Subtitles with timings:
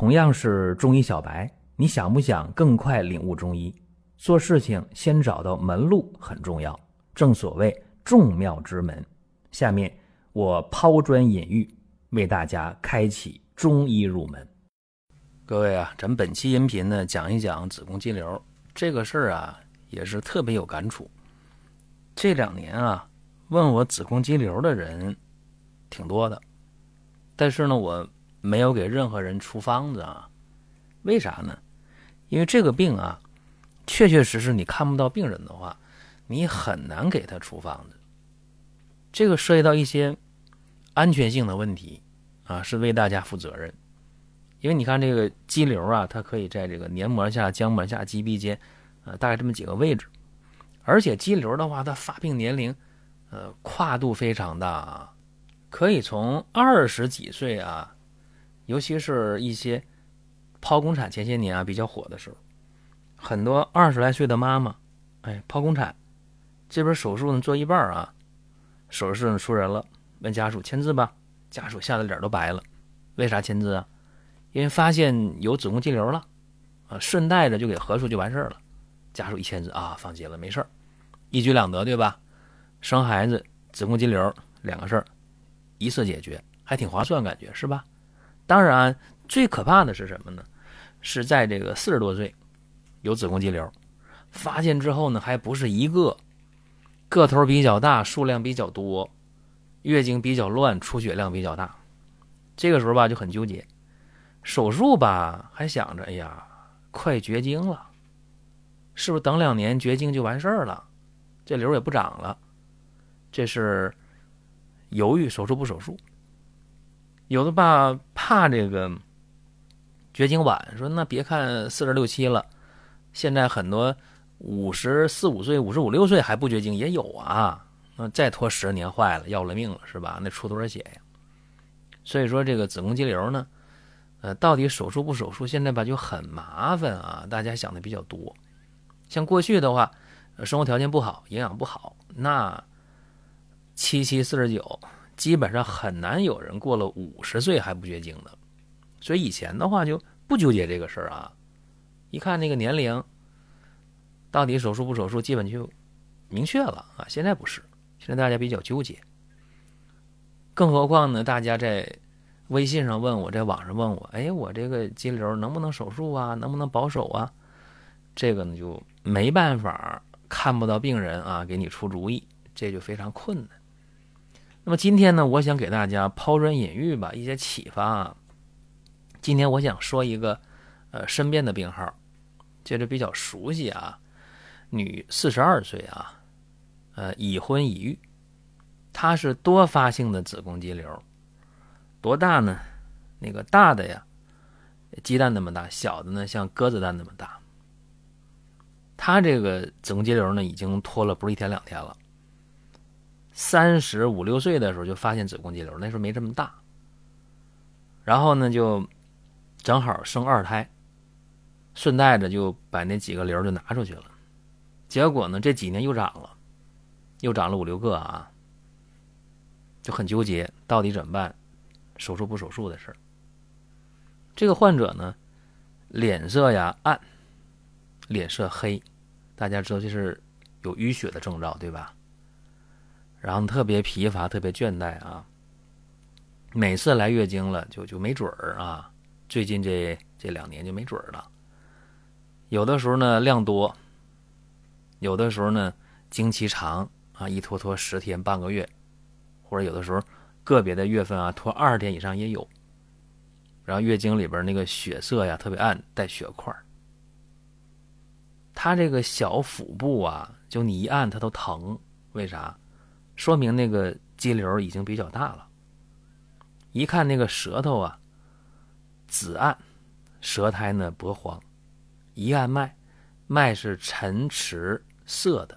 [0.00, 3.70] 同样是中医小白，你想不想更快领悟中医？
[4.16, 6.80] 做事情先找到门路很重要，
[7.14, 9.04] 正所谓众妙之门。
[9.52, 9.94] 下面
[10.32, 11.68] 我抛砖引玉，
[12.12, 14.48] 为大家开启中医入门。
[15.44, 18.42] 各位啊，咱本期音频呢，讲一讲子宫肌瘤
[18.74, 21.10] 这个事儿啊，也是特别有感触。
[22.16, 23.06] 这两年啊，
[23.50, 25.14] 问我子宫肌瘤的人
[25.90, 26.40] 挺多的，
[27.36, 28.08] 但是呢，我。
[28.40, 30.28] 没有给任何人出方子啊？
[31.02, 31.58] 为啥呢？
[32.28, 33.18] 因为这个病啊，
[33.86, 35.76] 确确实实你看不到病人的话，
[36.26, 37.96] 你很难给他出方子。
[39.10, 40.16] 这个涉及到一些
[40.94, 42.02] 安全性的问题
[42.44, 43.72] 啊，是为大家负责任。
[44.60, 48.58] 因为你看这个肌瘤啊，它可以在这个黏膜下、浆膜下、肌壁间，
[49.04, 50.06] 呃，大概这么几个位置。
[50.84, 52.74] 而且肌瘤的话，它发病年龄
[53.30, 55.12] 呃跨度非常大，啊，
[55.70, 57.94] 可以从二十几岁啊。
[58.70, 59.82] 尤其是一些
[60.62, 62.36] 剖宫产前些年啊比较火的时候，
[63.16, 64.76] 很多二十来岁的妈妈，
[65.22, 65.92] 哎，剖宫产，
[66.68, 68.14] 这边手术呢做一半啊，
[68.88, 69.84] 手术室呢出人了，
[70.20, 71.12] 问家属签字吧，
[71.50, 72.62] 家属吓得脸都白了，
[73.16, 73.88] 为啥签字啊？
[74.52, 76.24] 因为发现有子宫肌瘤了，
[76.86, 78.56] 啊，顺带着就给核除就完事儿了，
[79.12, 80.68] 家属一签字啊，放心了，没事儿，
[81.30, 82.20] 一举两得，对吧？
[82.80, 85.04] 生孩子、子宫肌瘤两个事儿，
[85.78, 87.84] 一次解决，还挺划算，感觉是吧？
[88.50, 88.98] 当然，
[89.28, 90.42] 最可怕的是什么呢？
[91.00, 92.34] 是在这个四十多岁
[93.02, 93.72] 有子宫肌瘤，
[94.32, 96.16] 发现之后呢，还不是一个，
[97.08, 99.08] 个头比较大，数量比较多，
[99.82, 101.76] 月经比较乱，出血量比较大。
[102.56, 103.64] 这个时候吧，就很纠结，
[104.42, 106.44] 手术吧，还想着，哎呀，
[106.90, 107.86] 快绝经了，
[108.96, 110.82] 是不是等两年绝经就完事儿了？
[111.44, 112.36] 这瘤也不长了，
[113.30, 113.94] 这是
[114.88, 115.96] 犹豫手术不手术。
[117.28, 117.96] 有的吧
[118.30, 118.88] 怕这个
[120.14, 122.46] 绝经晚，说那别看四十六七了，
[123.12, 123.92] 现在很多
[124.38, 127.66] 五十四五岁、五十五六岁还不绝经也有啊。
[127.96, 130.20] 那再拖十年坏了，要了命了是吧？
[130.22, 131.02] 那出多少血呀？
[132.04, 133.44] 所以说这个子宫肌瘤呢，
[134.20, 135.44] 呃，到底手术不手术？
[135.44, 137.26] 现在吧就很麻烦啊。
[137.28, 138.32] 大家想的比较多。
[139.08, 139.90] 像过去的话，
[140.44, 142.62] 生活条件不好，营养不好，那
[143.74, 144.78] 七七四十九。
[145.20, 148.38] 基本上很难有人过了五十岁还不绝经的，
[149.02, 151.30] 所以以前的话就不纠结这个事儿啊。
[152.10, 153.04] 一看那个年龄，
[154.30, 155.68] 到底手术不手术，基本就
[156.30, 157.04] 明确了啊。
[157.06, 157.62] 现在不是，
[157.98, 158.98] 现在大家比较纠结。
[160.54, 161.86] 更何况呢，大家在
[162.48, 166.32] 微信上问我，在网上问我，哎，我这个肌瘤能不能手术啊？
[166.32, 167.30] 能不能保守啊？
[168.16, 173.59] 这个呢就没办法，看不到病人啊，给你出主意，这就非常困难。
[174.70, 177.84] 那么今天呢，我想给大家抛砖引玉吧，一些启发。
[177.84, 178.16] 啊。
[179.20, 180.40] 今天我想说一个，
[180.92, 181.92] 呃，身边的病号，
[182.62, 183.98] 这是比较熟悉啊，
[184.68, 186.22] 女，四十二岁啊，
[186.94, 187.98] 呃，已婚已育，
[188.92, 191.02] 她是多发性的子宫肌瘤，
[192.00, 192.56] 多大呢？
[193.18, 194.00] 那个大的呀，
[195.02, 197.40] 鸡蛋那么大，小的呢像鸽子蛋那么大。
[198.96, 201.96] 她这个子宫肌瘤呢，已经拖了不是一天两天了。
[203.42, 206.54] 三十五六岁的时候就发现子宫肌瘤，那时候没这么大。
[208.04, 208.86] 然后呢，就
[209.56, 210.70] 正好生二胎，
[211.74, 214.04] 顺带着就把那几个瘤就拿出去了。
[214.88, 216.36] 结果呢，这几年又长了，
[217.22, 218.30] 又长了五六个啊，
[219.80, 221.34] 就很纠结，到底怎么办？
[221.96, 222.94] 手术不手术的事。
[224.36, 225.14] 这个患者呢，
[225.88, 227.00] 脸色呀暗，
[228.08, 228.82] 脸色黑，
[229.34, 230.22] 大家知道这是
[230.62, 231.94] 有淤血的征兆，对吧？
[233.20, 235.24] 然后特别疲乏，特别倦怠啊。
[236.52, 238.90] 每次来月经了，就就没准儿啊。
[239.28, 241.28] 最近这这两年就没准儿了。
[242.48, 243.72] 有的时候呢量多，
[244.98, 245.72] 有的时候呢
[246.08, 248.68] 经期长啊，一拖拖十天半个月，
[249.42, 250.02] 或者有的时候
[250.42, 252.48] 个别的月份啊拖二十天以上也有。
[253.64, 256.64] 然后月经里边那个血色呀特别暗，带血块儿。
[258.52, 261.78] 他这个小腹部啊，就你一按它都疼，
[262.12, 262.58] 为啥？
[263.20, 265.46] 说明那个肌瘤已经比较大了。
[266.72, 268.00] 一看那个舌头啊，
[269.08, 269.58] 紫暗，
[270.22, 271.38] 舌苔呢薄黄，
[272.14, 272.74] 一按脉，
[273.26, 275.54] 脉是沉池涩的。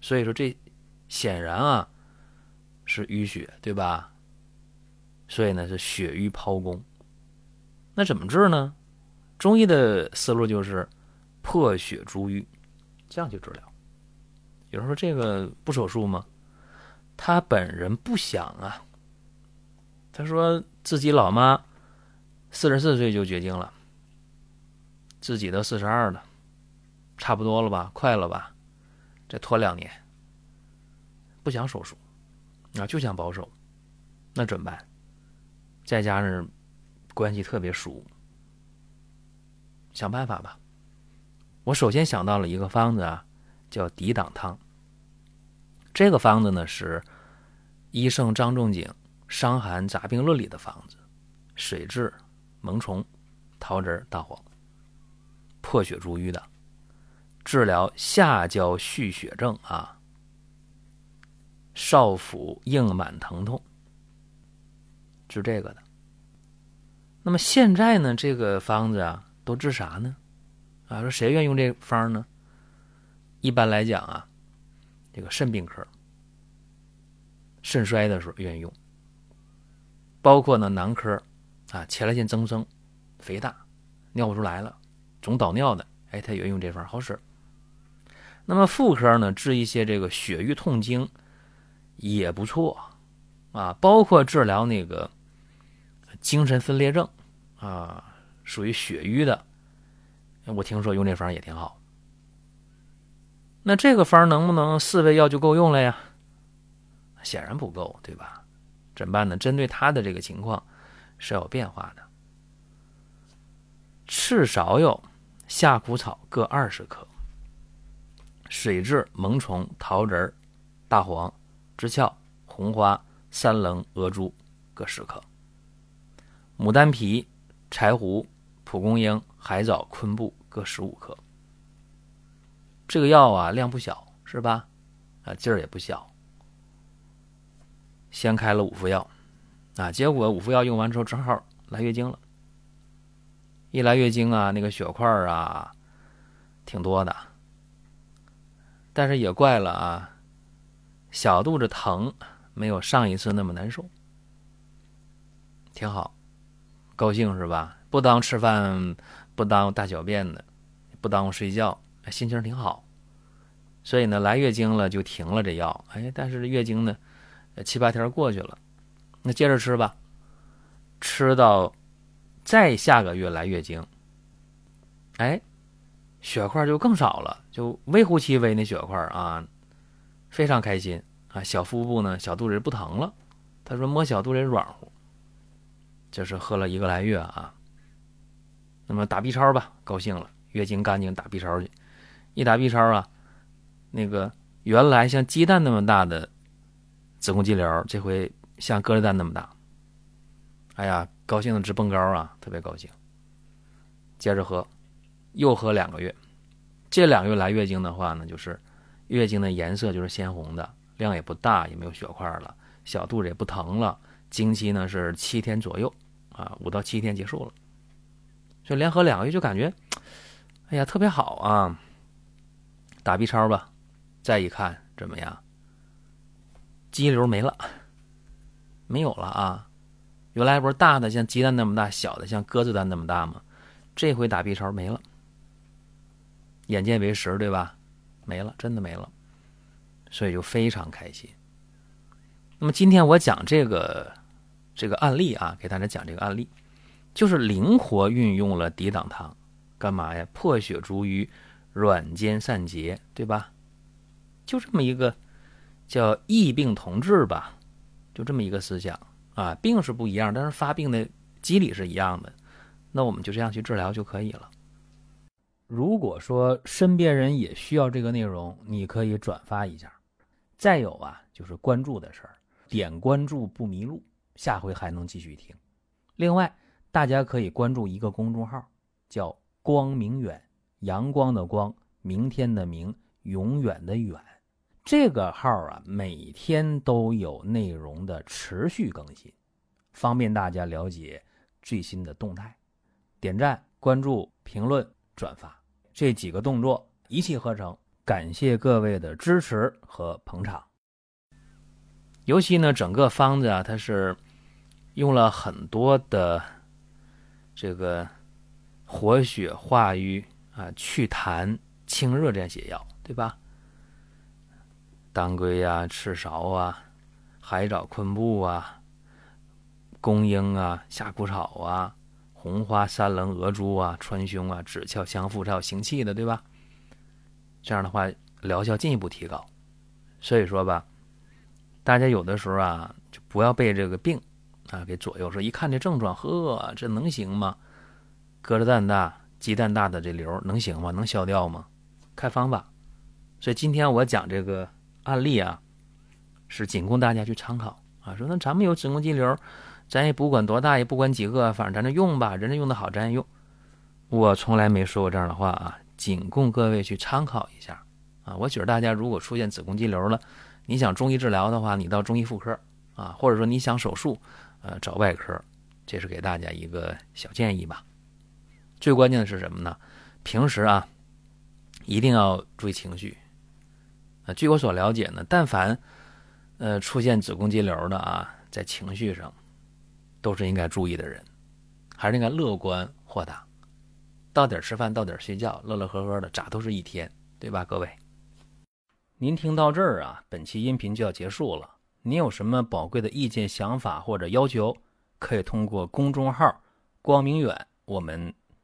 [0.00, 0.56] 所以说这
[1.10, 1.86] 显然啊
[2.86, 4.10] 是淤血，对吧？
[5.28, 6.82] 所以呢是血瘀剖宫。
[7.94, 8.74] 那怎么治呢？
[9.38, 10.88] 中医的思路就是
[11.42, 12.48] 破血逐瘀，
[13.10, 13.72] 这样去治疗。
[14.70, 16.24] 有人说这个不手术吗？
[17.22, 18.82] 他本人不想啊。
[20.10, 21.62] 他说自己老妈
[22.50, 23.70] 四十四岁就绝经了，
[25.20, 26.24] 自己都四十二了，
[27.18, 27.90] 差不多了吧？
[27.92, 28.54] 快了吧？
[29.28, 29.90] 再拖两年，
[31.42, 31.94] 不想手术
[32.78, 33.46] 啊，就想保守，
[34.32, 34.88] 那怎么办？
[35.84, 36.48] 再加上
[37.12, 38.02] 关系特别熟，
[39.92, 40.58] 想办法吧。
[41.64, 43.26] 我首先想到了一个方子啊，
[43.68, 44.58] 叫抵挡汤。
[46.00, 47.04] 这个方子呢是
[47.90, 48.82] 医圣张仲景
[49.28, 50.96] 《伤寒杂病论》里的方子，
[51.56, 52.10] 水蛭、
[52.62, 53.04] 萌虫、
[53.58, 54.42] 桃仁、大黄，
[55.60, 56.42] 破血逐瘀的。
[57.44, 59.98] 治疗下焦蓄血症啊，
[61.74, 63.62] 少腹硬满疼痛，
[65.28, 65.82] 治这个的。
[67.22, 70.16] 那么现在呢，这个方子啊，都治啥呢？
[70.88, 72.24] 啊，说谁愿意用这方呢？
[73.42, 74.26] 一般来讲啊，
[75.12, 75.86] 这个肾病科、
[77.62, 78.72] 肾衰的时候愿意用，
[80.22, 81.20] 包括呢男科
[81.72, 82.64] 啊，前列腺增生、
[83.18, 83.56] 肥大、
[84.12, 84.76] 尿不出来了、
[85.20, 87.18] 总导尿的，哎，他也用这方好使。
[88.46, 91.08] 那么妇科呢，治一些这个血瘀痛经
[91.96, 92.78] 也不错
[93.52, 95.10] 啊，包括治疗那个
[96.20, 97.08] 精神分裂症
[97.56, 98.14] 啊，
[98.44, 99.44] 属于血瘀的，
[100.46, 101.79] 我听说用这方也挺好。
[103.62, 105.96] 那这个方能不能四味药就够用了呀？
[107.22, 108.42] 显然不够，对吧？
[108.96, 109.36] 怎么办呢？
[109.36, 110.62] 针对他的这个情况
[111.18, 112.02] 是有变化的。
[114.06, 115.02] 赤芍药、
[115.46, 117.06] 夏枯草各二十克。
[118.48, 120.32] 水蛭、萌虫、桃仁、
[120.88, 121.32] 大黄、
[121.76, 122.12] 知壳、
[122.46, 124.34] 红花、三棱、鹅珠
[124.74, 125.20] 各十克；
[126.58, 127.28] 牡丹皮、
[127.70, 128.26] 柴胡、
[128.64, 131.16] 蒲公英、海藻、昆布各十五克。
[132.90, 134.66] 这个药啊，量不小，是吧？
[135.22, 136.12] 啊，劲儿也不小。
[138.10, 139.08] 先开了五副药，
[139.76, 142.18] 啊，结果五副药用完之后，正好来月经了。
[143.70, 145.70] 一来月经啊，那个血块啊，
[146.66, 147.14] 挺多的。
[148.92, 150.10] 但是也怪了啊，
[151.12, 152.12] 小肚子疼，
[152.54, 153.88] 没有上一次那么难受，
[155.72, 156.12] 挺好，
[156.96, 157.76] 高兴是吧？
[157.88, 158.96] 不耽误吃饭，
[159.36, 160.44] 不耽误大小便的，
[161.00, 162.84] 不耽误睡觉，心情挺好。
[163.82, 166.96] 所以呢，来月经了就停了这药，哎，但是月经呢，
[167.64, 168.58] 七八天过去了，
[169.22, 169.96] 那接着吃吧，
[171.00, 171.72] 吃到
[172.44, 173.86] 再下个月来月经，
[175.18, 175.40] 哎。
[176.22, 179.42] 血块就更少了，就微乎其微那血块啊，
[180.28, 181.42] 非常开心啊！
[181.42, 183.10] 小腹部呢，小肚子不疼了。
[183.64, 184.92] 他说摸小肚子软乎，
[186.10, 187.54] 就是喝了一个来月啊。
[188.86, 191.70] 那么打 B 超吧，高兴了，月经干净，打 B 超去。
[192.40, 193.06] 一打 B 超啊，
[193.90, 194.32] 那个
[194.62, 196.26] 原来像鸡蛋那么大的
[197.18, 199.50] 子宫肌瘤，这回像鸽子蛋那么大。
[200.76, 202.88] 哎呀，高兴的直蹦高啊，特别高兴。
[204.18, 204.66] 接着喝。
[205.34, 206.12] 又喝两个月，
[206.88, 208.58] 这两个月来月经的话呢，就是
[209.08, 212.52] 月经的颜色就是鲜红的，量也不大，也没有血块了，
[212.84, 213.96] 小肚子也不疼了，
[214.30, 215.92] 经期呢是七天左右，
[216.32, 217.52] 啊，五到七天结束了，
[218.64, 219.72] 就连喝两个月就感觉，
[220.70, 221.78] 哎呀，特别好啊！
[223.02, 223.70] 打 B 超吧，
[224.22, 225.38] 再一看怎么样？
[226.90, 227.56] 肌瘤没了，
[228.86, 229.68] 没有了啊！
[230.32, 233.40] 原来不是大的像鸡蛋那么大，小的像鸽子蛋那么大吗？
[233.94, 235.00] 这回打 B 超没了。
[236.66, 237.76] 眼见为实，对吧？
[238.24, 239.10] 没了，真的没了，
[240.10, 241.28] 所以就非常开心。
[242.58, 244.12] 那么今天我讲这个
[244.74, 246.48] 这个案例啊，给大家讲这个案例，
[247.14, 249.36] 就是灵活运用了抵挡汤，
[249.78, 250.26] 干嘛呀？
[250.32, 251.28] 破血逐瘀，
[251.72, 253.52] 软坚散结，对吧？
[254.46, 255.14] 就这么一个
[255.86, 257.56] 叫异病同治吧，
[258.14, 258.98] 就这么一个思想
[259.34, 259.54] 啊。
[259.56, 261.08] 病是不一样，但是发病的
[261.40, 262.32] 机理是一样的，
[262.90, 264.50] 那我们就这样去治疗就可以了。
[265.68, 269.92] 如果说身边人也需要这个内容，你可以转发一下。
[270.58, 272.34] 再有啊，就是关注的事儿，
[272.68, 274.02] 点关注不迷路，
[274.34, 275.54] 下回还能继续听。
[276.16, 276.52] 另外，
[276.90, 278.68] 大家可以关注一个公众号，
[279.08, 280.42] 叫“光明远”，
[280.80, 284.20] 阳光的光，明天的明，永远的远。
[284.84, 289.32] 这个号啊，每天都有内容的持续更新，
[289.92, 291.22] 方便大家了解
[291.62, 292.56] 最新的动态。
[293.20, 295.54] 点赞、关注、评论、转发。
[295.92, 300.64] 这几个动作一气呵成，感谢各位的支持和捧场。
[302.24, 304.16] 尤其呢，整个方子啊，它是
[304.94, 306.42] 用了很多的
[307.54, 308.08] 这个
[308.86, 310.24] 活血化瘀
[310.60, 313.38] 啊、祛痰清热这样解药，对吧？
[315.12, 316.78] 当归啊、赤芍啊、
[317.40, 318.78] 海藻、昆布啊、
[320.00, 321.94] 公英啊、夏枯草啊、
[322.34, 326.42] 红花三棱额珠啊，川芎啊，枳壳香附，才有行气的，对吧？
[327.62, 328.06] 这样的话，
[328.42, 329.44] 疗效进一步提高。
[330.20, 330.84] 所以说吧，
[331.82, 334.20] 大家有的时候啊，就不要被这个病
[334.70, 335.30] 啊给左右。
[335.30, 337.56] 说一看这症状，呵，这能行吗？
[338.42, 340.92] 鸽子蛋大、鸡蛋大的这瘤能行吗？
[340.92, 341.66] 能消掉吗？
[342.14, 342.70] 看方法。
[343.40, 344.68] 所以今天我讲这个
[345.02, 345.60] 案例啊，
[346.46, 348.14] 是仅供大家去参考啊。
[348.14, 349.36] 说那咱们有子宫肌瘤。
[349.88, 353.26] 咱也不管多大，也不管几个，反正咱这用吧，人家用的好，咱也用。
[354.08, 357.82] 我从来没说过这样的话啊，仅供各位去参考一下
[358.22, 358.36] 啊。
[358.36, 360.20] 我觉得大家如果出现子宫肌瘤了，
[360.64, 362.56] 你想中医治疗的话，你到中医妇科
[362.94, 364.16] 啊，或者说你想手术，
[364.62, 365.42] 呃，找外科，
[365.86, 367.82] 这是给大家一个小建议吧。
[368.80, 369.76] 最关键的是什么呢？
[370.22, 370.88] 平时啊，
[371.84, 373.16] 一定要注意情绪。
[374.24, 375.78] 啊，据我所了解呢，但凡
[376.58, 379.32] 呃出现子宫肌瘤的啊，在情绪上。
[380.22, 381.24] 都是应该注意的人，
[381.96, 383.42] 还是应该乐观豁达，
[384.34, 387.64] 到点吃饭，到点睡觉，乐乐呵呵的，咋都是一天，对吧？
[387.64, 387.88] 各位，
[389.16, 391.66] 您听到这儿啊，本期音频就要结束了。
[392.02, 394.76] 您有什么宝贵的意见、想法或者要求，
[395.18, 396.62] 可以通过公众号
[397.00, 398.34] “光明远”，我们